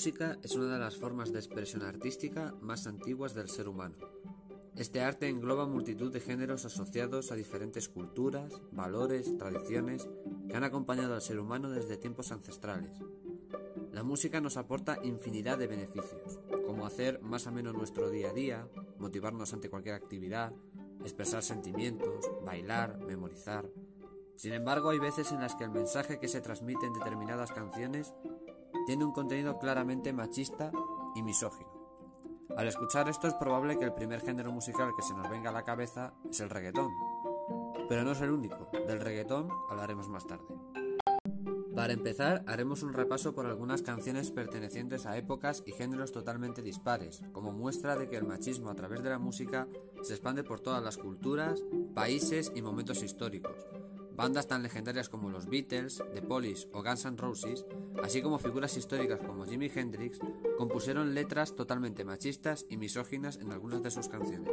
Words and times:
música 0.00 0.38
es 0.42 0.54
una 0.54 0.72
de 0.72 0.78
las 0.78 0.96
formas 0.96 1.30
de 1.30 1.40
expresión 1.40 1.82
artística 1.82 2.54
más 2.62 2.86
antiguas 2.86 3.34
del 3.34 3.50
ser 3.50 3.68
humano. 3.68 3.96
Este 4.74 5.02
arte 5.02 5.28
engloba 5.28 5.66
multitud 5.66 6.10
de 6.10 6.20
géneros 6.20 6.64
asociados 6.64 7.30
a 7.30 7.34
diferentes 7.34 7.90
culturas, 7.90 8.62
valores, 8.72 9.36
tradiciones 9.36 10.08
que 10.48 10.56
han 10.56 10.64
acompañado 10.64 11.12
al 11.12 11.20
ser 11.20 11.38
humano 11.38 11.68
desde 11.68 11.98
tiempos 11.98 12.32
ancestrales. 12.32 12.98
La 13.92 14.02
música 14.02 14.40
nos 14.40 14.56
aporta 14.56 14.96
infinidad 15.02 15.58
de 15.58 15.66
beneficios, 15.66 16.40
como 16.64 16.86
hacer 16.86 17.20
más 17.20 17.46
ameno 17.46 17.74
nuestro 17.74 18.08
día 18.08 18.30
a 18.30 18.32
día, 18.32 18.68
motivarnos 18.98 19.52
ante 19.52 19.68
cualquier 19.68 19.96
actividad, 19.96 20.54
expresar 21.02 21.42
sentimientos, 21.42 22.24
bailar, 22.42 22.98
memorizar. 23.00 23.68
Sin 24.34 24.54
embargo, 24.54 24.88
hay 24.88 24.98
veces 24.98 25.30
en 25.32 25.40
las 25.40 25.56
que 25.56 25.64
el 25.64 25.70
mensaje 25.70 26.18
que 26.18 26.28
se 26.28 26.40
transmite 26.40 26.86
en 26.86 26.94
determinadas 26.94 27.52
canciones 27.52 28.14
tiene 28.86 29.04
un 29.04 29.12
contenido 29.12 29.58
claramente 29.58 30.12
machista 30.12 30.70
y 31.14 31.22
misógino. 31.22 31.70
Al 32.56 32.66
escuchar 32.66 33.08
esto 33.08 33.28
es 33.28 33.34
probable 33.34 33.78
que 33.78 33.84
el 33.84 33.94
primer 33.94 34.20
género 34.20 34.52
musical 34.52 34.92
que 34.96 35.02
se 35.02 35.14
nos 35.14 35.30
venga 35.30 35.50
a 35.50 35.52
la 35.52 35.64
cabeza 35.64 36.14
es 36.28 36.40
el 36.40 36.50
reggaetón. 36.50 36.90
Pero 37.88 38.04
no 38.04 38.12
es 38.12 38.20
el 38.20 38.30
único, 38.30 38.68
del 38.86 39.00
reggaetón 39.00 39.48
hablaremos 39.68 40.08
más 40.08 40.26
tarde. 40.26 40.44
Para 41.74 41.92
empezar, 41.92 42.44
haremos 42.46 42.82
un 42.82 42.92
repaso 42.92 43.32
por 43.32 43.46
algunas 43.46 43.82
canciones 43.82 44.30
pertenecientes 44.32 45.06
a 45.06 45.16
épocas 45.16 45.62
y 45.64 45.72
géneros 45.72 46.12
totalmente 46.12 46.62
dispares, 46.62 47.22
como 47.32 47.52
muestra 47.52 47.96
de 47.96 48.08
que 48.08 48.16
el 48.16 48.26
machismo 48.26 48.70
a 48.70 48.74
través 48.74 49.02
de 49.02 49.10
la 49.10 49.18
música 49.18 49.66
se 50.02 50.12
expande 50.12 50.44
por 50.44 50.60
todas 50.60 50.82
las 50.82 50.98
culturas, 50.98 51.62
países 51.94 52.52
y 52.54 52.60
momentos 52.60 53.02
históricos, 53.02 53.56
Bandas 54.20 54.48
tan 54.48 54.62
legendarias 54.62 55.08
como 55.08 55.30
los 55.30 55.46
Beatles, 55.46 56.04
The 56.12 56.20
Police 56.20 56.68
o 56.74 56.82
Guns 56.82 57.06
N' 57.06 57.16
Roses, 57.16 57.64
así 58.02 58.20
como 58.20 58.38
figuras 58.38 58.76
históricas 58.76 59.18
como 59.18 59.46
Jimi 59.46 59.72
Hendrix, 59.74 60.20
compusieron 60.58 61.14
letras 61.14 61.56
totalmente 61.56 62.04
machistas 62.04 62.66
y 62.68 62.76
misóginas 62.76 63.38
en 63.38 63.50
algunas 63.50 63.82
de 63.82 63.90
sus 63.90 64.08
canciones. 64.08 64.52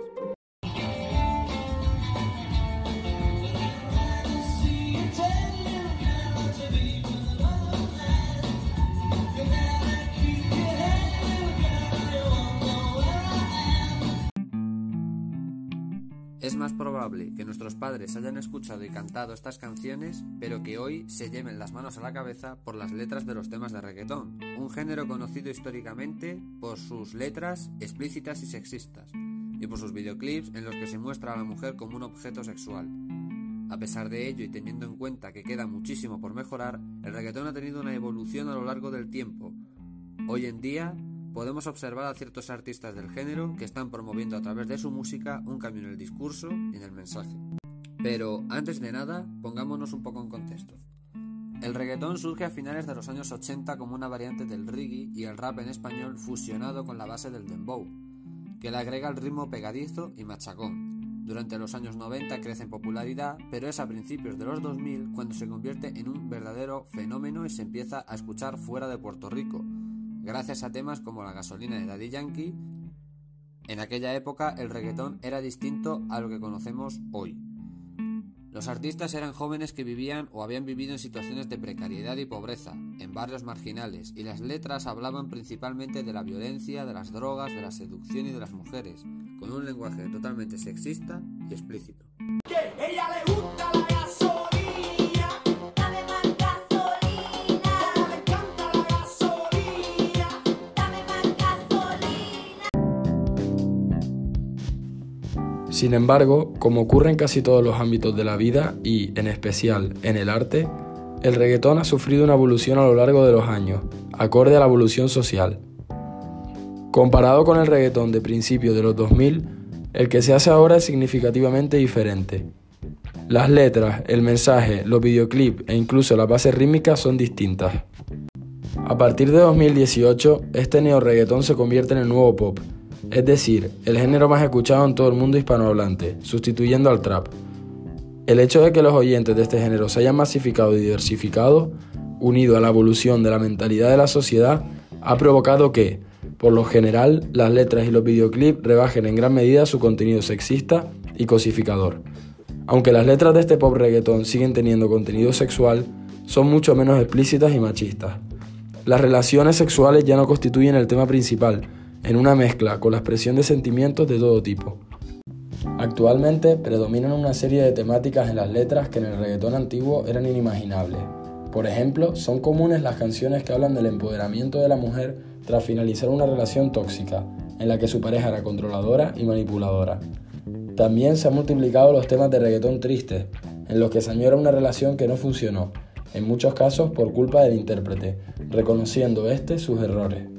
Más 16.57 16.73
probable 16.73 17.33
que 17.35 17.45
nuestros 17.45 17.75
padres 17.75 18.15
hayan 18.15 18.37
escuchado 18.37 18.83
y 18.83 18.89
cantado 18.89 19.33
estas 19.33 19.57
canciones, 19.57 20.23
pero 20.39 20.63
que 20.63 20.77
hoy 20.77 21.05
se 21.07 21.29
lleven 21.29 21.59
las 21.59 21.71
manos 21.71 21.97
a 21.97 22.01
la 22.01 22.13
cabeza 22.13 22.57
por 22.63 22.75
las 22.75 22.91
letras 22.91 23.25
de 23.25 23.33
los 23.33 23.49
temas 23.49 23.71
de 23.71 23.81
reggaetón, 23.81 24.39
un 24.57 24.69
género 24.69 25.07
conocido 25.07 25.49
históricamente 25.49 26.41
por 26.59 26.77
sus 26.77 27.13
letras 27.13 27.71
explícitas 27.79 28.41
y 28.43 28.47
sexistas, 28.47 29.11
y 29.13 29.67
por 29.67 29.77
sus 29.77 29.93
videoclips 29.93 30.53
en 30.55 30.65
los 30.65 30.75
que 30.75 30.87
se 30.87 30.97
muestra 30.97 31.33
a 31.33 31.37
la 31.37 31.43
mujer 31.43 31.75
como 31.75 31.95
un 31.95 32.03
objeto 32.03 32.43
sexual. 32.43 32.89
A 33.69 33.77
pesar 33.77 34.09
de 34.09 34.27
ello 34.27 34.45
y 34.45 34.49
teniendo 34.49 34.85
en 34.85 34.95
cuenta 34.95 35.33
que 35.33 35.43
queda 35.43 35.67
muchísimo 35.67 36.21
por 36.21 36.33
mejorar, 36.33 36.79
el 37.03 37.13
reggaetón 37.13 37.47
ha 37.47 37.53
tenido 37.53 37.81
una 37.81 37.93
evolución 37.93 38.47
a 38.49 38.55
lo 38.55 38.63
largo 38.63 38.91
del 38.91 39.09
tiempo. 39.09 39.53
Hoy 40.27 40.45
en 40.45 40.61
día 40.61 40.95
podemos 41.37 41.67
observar 41.67 42.05
a 42.05 42.15
ciertos 42.15 42.49
artistas 42.49 42.95
del 42.95 43.11
género 43.11 43.55
que 43.59 43.63
están 43.63 43.91
promoviendo 43.91 44.35
a 44.35 44.41
través 44.41 44.67
de 44.67 44.79
su 44.79 44.89
música 44.89 45.43
un 45.45 45.59
cambio 45.59 45.83
en 45.83 45.89
el 45.89 45.95
discurso 45.95 46.49
y 46.49 46.77
en 46.77 46.81
el 46.81 46.91
mensaje. 46.91 47.29
Pero 48.01 48.43
antes 48.49 48.81
de 48.81 48.91
nada, 48.91 49.23
pongámonos 49.43 49.93
un 49.93 50.01
poco 50.01 50.19
en 50.19 50.29
contexto. 50.29 50.73
El 51.61 51.75
reggaetón 51.75 52.17
surge 52.17 52.43
a 52.43 52.49
finales 52.49 52.87
de 52.87 52.95
los 52.95 53.07
años 53.07 53.31
80 53.31 53.77
como 53.77 53.93
una 53.93 54.07
variante 54.07 54.45
del 54.45 54.65
reggae 54.65 55.11
y 55.13 55.25
el 55.25 55.37
rap 55.37 55.59
en 55.59 55.69
español 55.69 56.17
fusionado 56.17 56.85
con 56.85 56.97
la 56.97 57.05
base 57.05 57.29
del 57.29 57.45
dembow, 57.45 57.85
que 58.59 58.71
le 58.71 58.77
agrega 58.77 59.07
el 59.07 59.17
ritmo 59.17 59.51
pegadizo 59.51 60.13
y 60.17 60.25
machacón. 60.25 61.23
Durante 61.23 61.59
los 61.59 61.75
años 61.75 61.95
90 61.95 62.41
crece 62.41 62.63
en 62.63 62.71
popularidad, 62.71 63.37
pero 63.51 63.67
es 63.67 63.79
a 63.79 63.87
principios 63.87 64.39
de 64.39 64.45
los 64.45 64.59
2000 64.63 65.11
cuando 65.13 65.35
se 65.35 65.47
convierte 65.47 65.89
en 65.99 66.09
un 66.09 66.31
verdadero 66.31 66.85
fenómeno 66.85 67.45
y 67.45 67.51
se 67.51 67.61
empieza 67.61 68.03
a 68.07 68.15
escuchar 68.15 68.57
fuera 68.57 68.87
de 68.87 68.97
Puerto 68.97 69.29
Rico, 69.29 69.63
gracias 70.27 70.61
a 70.63 70.71
temas 70.73 70.99
como 70.99 71.23
la 71.23 71.31
gasolina 71.31 71.79
de 71.79 71.85
Daddy 71.85 72.09
Yankee. 72.09 72.53
En 73.69 73.79
aquella 73.79 74.13
época 74.13 74.53
el 74.57 74.69
reggaetón 74.69 75.19
era 75.21 75.39
distinto 75.39 76.05
a 76.09 76.19
lo 76.19 76.27
que 76.27 76.41
conocemos 76.41 76.99
hoy. 77.13 77.37
Los 78.51 78.67
artistas 78.67 79.13
eran 79.13 79.31
jóvenes 79.31 79.71
que 79.71 79.85
vivían 79.85 80.27
o 80.33 80.43
habían 80.43 80.65
vivido 80.65 80.91
en 80.91 80.99
situaciones 80.99 81.47
de 81.47 81.57
precariedad 81.57 82.17
y 82.17 82.25
pobreza, 82.25 82.73
en 82.73 83.13
barrios 83.13 83.43
marginales, 83.43 84.13
y 84.17 84.23
las 84.23 84.41
letras 84.41 84.85
hablaban 84.85 85.29
principalmente 85.29 86.03
de 86.03 86.11
la 86.11 86.23
violencia, 86.23 86.85
de 86.85 86.93
las 86.93 87.13
drogas, 87.13 87.53
de 87.53 87.61
la 87.61 87.71
seducción 87.71 88.25
y 88.25 88.31
de 88.31 88.39
las 88.39 88.51
mujeres, 88.51 89.03
con 89.39 89.51
un 89.51 89.63
lenguaje 89.63 90.09
totalmente 90.09 90.57
sexista 90.57 91.21
y 91.49 91.53
explícito. 91.53 92.06
Sin 105.77 105.93
embargo, 105.93 106.55
como 106.57 106.81
ocurre 106.81 107.11
en 107.11 107.17
casi 107.17 107.43
todos 107.43 107.63
los 107.63 107.75
ámbitos 107.75 108.15
de 108.15 108.23
la 108.23 108.35
vida 108.35 108.73
y, 108.83 109.11
en 109.13 109.27
especial, 109.27 109.93
en 110.01 110.17
el 110.17 110.27
arte, 110.27 110.67
el 111.21 111.35
reggaetón 111.35 111.77
ha 111.77 111.83
sufrido 111.83 112.23
una 112.23 112.33
evolución 112.33 112.79
a 112.79 112.81
lo 112.81 112.95
largo 112.95 113.23
de 113.23 113.31
los 113.31 113.47
años, 113.47 113.81
acorde 114.11 114.55
a 114.55 114.59
la 114.59 114.65
evolución 114.65 115.07
social. 115.07 115.59
Comparado 116.89 117.43
con 117.43 117.59
el 117.59 117.67
reggaetón 117.67 118.11
de 118.11 118.21
principios 118.21 118.73
de 118.75 118.81
los 118.81 118.95
2000, 118.95 119.47
el 119.93 120.09
que 120.09 120.23
se 120.23 120.33
hace 120.33 120.49
ahora 120.49 120.77
es 120.77 120.85
significativamente 120.85 121.77
diferente. 121.77 122.47
Las 123.27 123.47
letras, 123.47 124.01
el 124.07 124.23
mensaje, 124.23 124.81
los 124.83 124.99
videoclips 124.99 125.63
e 125.67 125.75
incluso 125.75 126.17
las 126.17 126.27
bases 126.27 126.55
rítmicas 126.55 126.99
son 126.99 127.17
distintas. 127.17 127.83
A 128.83 128.97
partir 128.97 129.31
de 129.31 129.41
2018, 129.41 130.41
este 130.53 130.81
neo-reggaetón 130.81 131.43
se 131.43 131.53
convierte 131.53 131.93
en 131.93 131.99
el 131.99 132.09
nuevo 132.09 132.35
pop, 132.35 132.59
es 133.11 133.25
decir, 133.25 133.71
el 133.85 133.97
género 133.97 134.27
más 134.27 134.43
escuchado 134.43 134.85
en 134.85 134.95
todo 134.95 135.07
el 135.07 135.15
mundo 135.15 135.37
hispanohablante, 135.37 136.17
sustituyendo 136.21 136.89
al 136.89 137.01
trap. 137.01 137.27
El 138.27 138.39
hecho 138.39 138.61
de 138.61 138.73
que 138.73 138.81
los 138.81 138.93
oyentes 138.93 139.35
de 139.35 139.43
este 139.43 139.59
género 139.59 139.87
se 139.87 140.01
hayan 140.01 140.15
masificado 140.15 140.75
y 140.75 140.81
diversificado, 140.81 141.71
unido 142.19 142.57
a 142.57 142.59
la 142.59 142.67
evolución 142.67 143.23
de 143.23 143.29
la 143.29 143.39
mentalidad 143.39 143.89
de 143.89 143.97
la 143.97 144.07
sociedad, 144.07 144.65
ha 145.01 145.17
provocado 145.17 145.71
que, 145.71 146.01
por 146.37 146.51
lo 146.51 146.65
general, 146.65 147.29
las 147.31 147.51
letras 147.51 147.87
y 147.87 147.91
los 147.91 148.03
videoclips 148.03 148.61
rebajen 148.63 149.05
en 149.05 149.15
gran 149.15 149.33
medida 149.33 149.65
su 149.65 149.79
contenido 149.79 150.21
sexista 150.21 150.87
y 151.17 151.25
cosificador. 151.25 152.01
Aunque 152.65 152.91
las 152.91 153.05
letras 153.05 153.33
de 153.33 153.39
este 153.39 153.57
pop 153.57 153.77
reggaeton 153.77 154.25
siguen 154.25 154.51
teniendo 154.51 154.89
contenido 154.89 155.31
sexual, 155.31 155.85
son 156.25 156.49
mucho 156.49 156.75
menos 156.75 156.99
explícitas 156.99 157.53
y 157.53 157.59
machistas. 157.61 158.17
Las 158.83 158.99
relaciones 158.99 159.55
sexuales 159.55 160.03
ya 160.03 160.17
no 160.17 160.27
constituyen 160.27 160.75
el 160.75 160.87
tema 160.87 161.07
principal, 161.07 161.61
en 162.03 162.15
una 162.15 162.35
mezcla 162.35 162.79
con 162.79 162.91
la 162.91 162.99
expresión 162.99 163.35
de 163.35 163.43
sentimientos 163.43 164.07
de 164.07 164.19
todo 164.19 164.41
tipo. 164.41 164.77
Actualmente 165.79 166.57
predominan 166.57 167.11
una 167.11 167.33
serie 167.33 167.61
de 167.61 167.71
temáticas 167.71 168.29
en 168.29 168.37
las 168.37 168.49
letras 168.49 168.89
que 168.89 168.99
en 168.99 169.05
el 169.05 169.17
reggaetón 169.17 169.53
antiguo 169.53 170.05
eran 170.07 170.25
inimaginables. 170.25 170.99
Por 171.51 171.67
ejemplo, 171.67 172.15
son 172.15 172.39
comunes 172.39 172.81
las 172.81 172.95
canciones 172.95 173.43
que 173.43 173.53
hablan 173.53 173.75
del 173.75 173.85
empoderamiento 173.85 174.59
de 174.59 174.69
la 174.69 174.75
mujer 174.75 175.17
tras 175.45 175.63
finalizar 175.63 176.09
una 176.09 176.25
relación 176.25 176.71
tóxica, 176.71 177.23
en 177.59 177.67
la 177.67 177.77
que 177.77 177.87
su 177.87 178.01
pareja 178.01 178.29
era 178.29 178.43
controladora 178.43 179.13
y 179.15 179.23
manipuladora. 179.23 179.99
También 180.75 181.17
se 181.17 181.27
han 181.27 181.33
multiplicado 181.33 181.91
los 181.91 182.07
temas 182.07 182.29
de 182.29 182.39
reggaetón 182.39 182.79
tristes, 182.79 183.25
en 183.67 183.79
los 183.79 183.89
que 183.89 184.01
se 184.01 184.11
añora 184.11 184.35
una 184.35 184.51
relación 184.51 184.97
que 184.97 185.07
no 185.07 185.17
funcionó, 185.17 185.71
en 186.13 186.27
muchos 186.27 186.53
casos 186.53 186.91
por 186.91 187.11
culpa 187.13 187.43
del 187.43 187.57
intérprete, 187.57 188.17
reconociendo 188.49 189.29
este 189.29 189.59
sus 189.59 189.81
errores. 189.81 190.36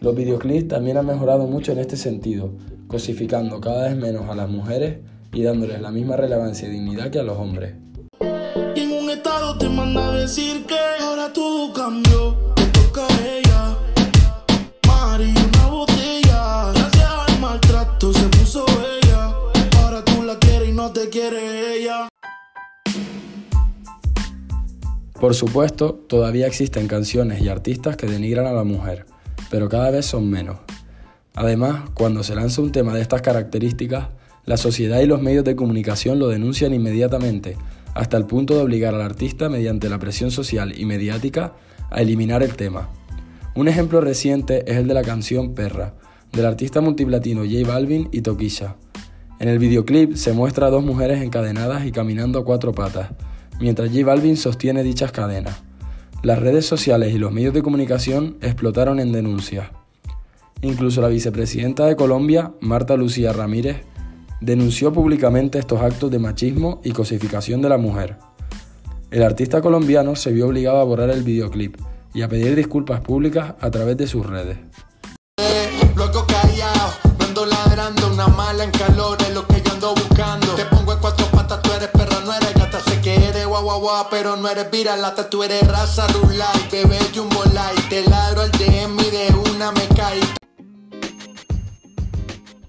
Los 0.00 0.14
videoclips 0.14 0.68
también 0.68 0.96
han 0.96 1.04
mejorado 1.04 1.46
mucho 1.46 1.72
en 1.72 1.78
este 1.78 1.98
sentido, 1.98 2.52
cosificando 2.86 3.60
cada 3.60 3.84
vez 3.84 3.96
menos 3.98 4.30
a 4.30 4.34
las 4.34 4.48
mujeres 4.48 5.00
y 5.30 5.42
dándoles 5.42 5.82
la 5.82 5.90
misma 5.90 6.16
relevancia 6.16 6.68
y 6.68 6.70
dignidad 6.70 7.10
que 7.10 7.18
a 7.18 7.22
los 7.22 7.36
hombres. 7.36 7.74
en 8.76 8.92
un 8.92 9.10
estado 9.10 9.58
te 9.58 9.68
manda 9.68 10.10
a 10.10 10.16
decir 10.16 10.64
que 10.64 10.78
ahora 11.02 11.30
todo 11.34 11.74
cambió, 11.74 12.34
toca 12.72 13.06
ella. 13.22 13.76
Mari, 14.86 15.34
una 15.36 15.66
botella, 15.66 16.72
gracias 16.72 17.10
al 17.28 17.38
maltrato 17.38 18.10
se 18.14 18.26
puso 18.38 18.64
ella. 19.02 19.34
Ahora 19.82 20.02
tú 20.02 20.22
la 20.22 20.38
quieres 20.38 20.70
y 20.70 20.72
no 20.72 20.90
te 20.92 21.10
quiere 21.10 21.76
ella. 21.76 22.08
Por 25.20 25.34
supuesto, 25.34 25.92
todavía 25.92 26.46
existen 26.46 26.88
canciones 26.88 27.42
y 27.42 27.50
artistas 27.50 27.98
que 27.98 28.06
denigran 28.06 28.46
a 28.46 28.52
la 28.52 28.64
mujer 28.64 29.04
pero 29.50 29.68
cada 29.68 29.90
vez 29.90 30.06
son 30.06 30.30
menos. 30.30 30.58
Además, 31.34 31.90
cuando 31.94 32.22
se 32.22 32.34
lanza 32.34 32.62
un 32.62 32.72
tema 32.72 32.94
de 32.94 33.02
estas 33.02 33.22
características, 33.22 34.08
la 34.46 34.56
sociedad 34.56 35.00
y 35.00 35.06
los 35.06 35.20
medios 35.20 35.44
de 35.44 35.56
comunicación 35.56 36.18
lo 36.18 36.28
denuncian 36.28 36.72
inmediatamente, 36.72 37.56
hasta 37.94 38.16
el 38.16 38.26
punto 38.26 38.54
de 38.54 38.62
obligar 38.62 38.94
al 38.94 39.02
artista, 39.02 39.48
mediante 39.48 39.88
la 39.88 39.98
presión 39.98 40.30
social 40.30 40.78
y 40.78 40.86
mediática, 40.86 41.54
a 41.90 42.00
eliminar 42.00 42.42
el 42.42 42.54
tema. 42.56 42.88
Un 43.54 43.68
ejemplo 43.68 44.00
reciente 44.00 44.70
es 44.70 44.76
el 44.76 44.86
de 44.86 44.94
la 44.94 45.02
canción 45.02 45.54
Perra, 45.54 45.94
del 46.32 46.46
artista 46.46 46.80
multiplatino 46.80 47.42
J 47.42 47.66
Balvin 47.66 48.08
y 48.12 48.22
Toquilla. 48.22 48.76
En 49.40 49.48
el 49.48 49.58
videoclip 49.58 50.14
se 50.14 50.32
muestra 50.32 50.66
a 50.66 50.70
dos 50.70 50.84
mujeres 50.84 51.22
encadenadas 51.22 51.84
y 51.84 51.92
caminando 51.92 52.38
a 52.38 52.44
cuatro 52.44 52.72
patas, 52.72 53.10
mientras 53.60 53.90
J 53.90 54.04
Balvin 54.04 54.36
sostiene 54.36 54.82
dichas 54.82 55.12
cadenas. 55.12 55.69
Las 56.22 56.38
redes 56.38 56.66
sociales 56.66 57.14
y 57.14 57.18
los 57.18 57.32
medios 57.32 57.54
de 57.54 57.62
comunicación 57.62 58.36
explotaron 58.42 59.00
en 59.00 59.10
denuncias. 59.10 59.70
Incluso 60.60 61.00
la 61.00 61.08
vicepresidenta 61.08 61.86
de 61.86 61.96
Colombia, 61.96 62.52
Marta 62.60 62.94
Lucía 62.94 63.32
Ramírez, 63.32 63.78
denunció 64.42 64.92
públicamente 64.92 65.58
estos 65.58 65.80
actos 65.80 66.10
de 66.10 66.18
machismo 66.18 66.82
y 66.84 66.92
cosificación 66.92 67.62
de 67.62 67.70
la 67.70 67.78
mujer. 67.78 68.18
El 69.10 69.22
artista 69.22 69.62
colombiano 69.62 70.14
se 70.14 70.30
vio 70.30 70.48
obligado 70.48 70.78
a 70.80 70.84
borrar 70.84 71.08
el 71.08 71.22
videoclip 71.22 71.76
y 72.12 72.20
a 72.20 72.28
pedir 72.28 72.54
disculpas 72.54 73.00
públicas 73.00 73.54
a 73.58 73.70
través 73.70 73.96
de 73.96 74.06
sus 74.06 74.26
redes. 74.26 74.58
Pero 84.10 84.36
no 84.36 84.48
eres 84.48 84.70
viralata, 84.70 85.28
tú 85.28 85.42
eres 85.42 85.66
raza 85.66 86.06
bebé 86.70 86.98
jumbo 87.14 87.42
light, 87.52 87.88
te 87.88 88.08
ladro 88.08 88.42
al 88.42 88.50
DM 88.52 88.96
y 89.00 89.10
de 89.10 89.50
una 89.50 89.72
me 89.72 89.86
cae. 89.96 90.20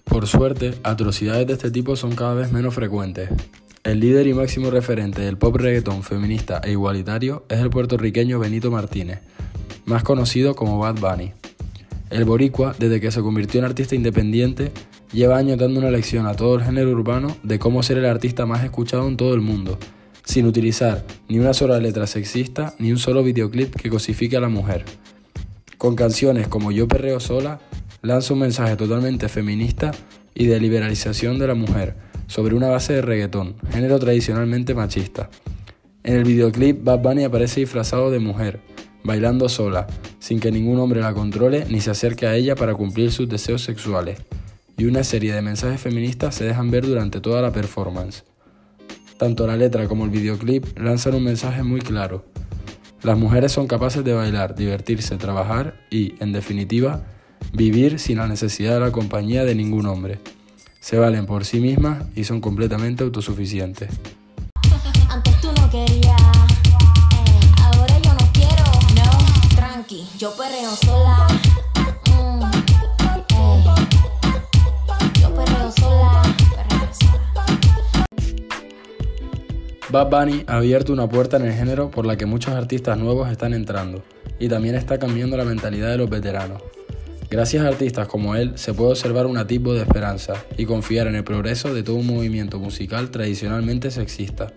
Por 0.05 0.27
suerte, 0.27 0.73
atrocidades 0.83 1.47
de 1.47 1.53
este 1.53 1.71
tipo 1.71 1.95
son 1.95 2.15
cada 2.15 2.33
vez 2.33 2.51
menos 2.51 2.73
frecuentes. 2.73 3.29
El 3.83 3.99
líder 3.99 4.27
y 4.27 4.33
máximo 4.33 4.71
referente 4.71 5.21
del 5.21 5.37
pop 5.37 5.55
reggaeton 5.55 6.03
feminista 6.03 6.59
e 6.63 6.71
igualitario 6.71 7.45
es 7.49 7.59
el 7.59 7.69
puertorriqueño 7.69 8.39
Benito 8.39 8.71
Martínez, 8.71 9.19
más 9.85 10.03
conocido 10.03 10.55
como 10.55 10.79
Bad 10.79 10.99
Bunny. 10.99 11.33
El 12.09 12.25
boricua, 12.25 12.75
desde 12.77 12.99
que 12.99 13.11
se 13.11 13.21
convirtió 13.21 13.59
en 13.59 13.65
artista 13.65 13.95
independiente, 13.95 14.71
lleva 15.13 15.37
años 15.37 15.57
dando 15.59 15.79
una 15.79 15.91
lección 15.91 16.25
a 16.25 16.33
todo 16.35 16.55
el 16.55 16.63
género 16.63 16.91
urbano 16.91 17.37
de 17.43 17.59
cómo 17.59 17.83
ser 17.83 17.97
el 17.99 18.05
artista 18.05 18.45
más 18.45 18.63
escuchado 18.63 19.07
en 19.07 19.17
todo 19.17 19.33
el 19.33 19.41
mundo, 19.41 19.77
sin 20.23 20.45
utilizar 20.45 21.05
ni 21.27 21.39
una 21.39 21.53
sola 21.53 21.79
letra 21.79 22.07
sexista 22.07 22.73
ni 22.79 22.91
un 22.91 22.97
solo 22.97 23.23
videoclip 23.23 23.75
que 23.75 23.89
cosifique 23.89 24.37
a 24.37 24.41
la 24.41 24.49
mujer. 24.49 24.85
Con 25.77 25.95
canciones 25.95 26.47
como 26.47 26.71
Yo 26.71 26.87
Perreo 26.87 27.19
Sola, 27.19 27.59
lanza 28.01 28.33
un 28.33 28.39
mensaje 28.39 28.75
totalmente 28.75 29.29
feminista 29.29 29.91
y 30.33 30.45
de 30.45 30.59
liberalización 30.59 31.39
de 31.39 31.47
la 31.47 31.55
mujer, 31.55 31.95
sobre 32.27 32.55
una 32.55 32.67
base 32.67 32.93
de 32.93 33.01
reggaetón, 33.01 33.55
género 33.71 33.99
tradicionalmente 33.99 34.73
machista. 34.73 35.29
En 36.03 36.15
el 36.15 36.23
videoclip, 36.23 36.83
Bad 36.83 36.99
Bunny 36.99 37.23
aparece 37.25 37.59
disfrazado 37.59 38.09
de 38.09 38.19
mujer, 38.19 38.61
bailando 39.03 39.49
sola, 39.49 39.87
sin 40.19 40.39
que 40.39 40.51
ningún 40.51 40.79
hombre 40.79 41.01
la 41.01 41.13
controle 41.13 41.65
ni 41.69 41.81
se 41.81 41.91
acerque 41.91 42.27
a 42.27 42.35
ella 42.35 42.55
para 42.55 42.75
cumplir 42.75 43.11
sus 43.11 43.27
deseos 43.27 43.63
sexuales 43.63 44.19
y 44.81 44.85
una 44.85 45.03
serie 45.03 45.33
de 45.33 45.43
mensajes 45.43 45.79
feministas 45.79 46.33
se 46.33 46.43
dejan 46.43 46.71
ver 46.71 46.87
durante 46.87 47.21
toda 47.21 47.39
la 47.39 47.51
performance. 47.51 48.23
Tanto 49.21 49.45
la 49.45 49.55
letra 49.55 49.87
como 49.87 50.05
el 50.05 50.09
videoclip 50.09 50.79
lanzan 50.79 51.13
un 51.13 51.23
mensaje 51.23 51.61
muy 51.61 51.79
claro. 51.79 52.25
Las 53.03 53.19
mujeres 53.19 53.51
son 53.51 53.67
capaces 53.67 54.03
de 54.03 54.15
bailar, 54.15 54.55
divertirse, 54.55 55.15
trabajar 55.17 55.75
y, 55.91 56.15
en 56.19 56.31
definitiva, 56.31 57.03
vivir 57.53 57.99
sin 57.99 58.17
la 58.17 58.27
necesidad 58.27 58.73
de 58.73 58.79
la 58.79 58.91
compañía 58.91 59.45
de 59.45 59.53
ningún 59.53 59.85
hombre. 59.85 60.17
Se 60.79 60.97
valen 60.97 61.27
por 61.27 61.45
sí 61.45 61.59
mismas 61.59 62.03
y 62.15 62.23
son 62.23 62.41
completamente 62.41 63.03
autosuficientes. 63.03 63.91
Antes 65.09 65.39
tú 65.39 65.49
no 65.55 65.69
querías, 65.69 66.19
eh, 67.13 67.51
ahora 67.61 67.99
yo 67.99 68.13
no 68.15 68.27
quiero, 68.33 68.63
no, 68.95 69.55
tranqui, 69.55 70.03
yo 70.17 70.35
perreo 70.35 70.75
sola. 70.77 71.27
Bad 79.91 80.09
Bunny 80.09 80.45
ha 80.47 80.55
abierto 80.55 80.93
una 80.93 81.09
puerta 81.09 81.35
en 81.35 81.43
el 81.43 81.53
género 81.53 81.91
por 81.91 82.05
la 82.05 82.15
que 82.15 82.25
muchos 82.25 82.53
artistas 82.53 82.97
nuevos 82.97 83.29
están 83.29 83.53
entrando 83.53 84.01
y 84.39 84.47
también 84.47 84.75
está 84.75 84.97
cambiando 84.97 85.35
la 85.35 85.43
mentalidad 85.43 85.89
de 85.89 85.97
los 85.97 86.09
veteranos. 86.09 86.63
Gracias 87.29 87.65
a 87.65 87.67
artistas 87.67 88.07
como 88.07 88.37
él 88.37 88.53
se 88.55 88.73
puede 88.73 88.91
observar 88.91 89.25
un 89.25 89.37
atisbo 89.37 89.73
de 89.73 89.81
esperanza 89.81 90.35
y 90.57 90.65
confiar 90.65 91.07
en 91.07 91.15
el 91.15 91.25
progreso 91.25 91.73
de 91.73 91.83
todo 91.83 91.97
un 91.97 92.07
movimiento 92.07 92.57
musical 92.57 93.11
tradicionalmente 93.11 93.91
sexista. 93.91 94.53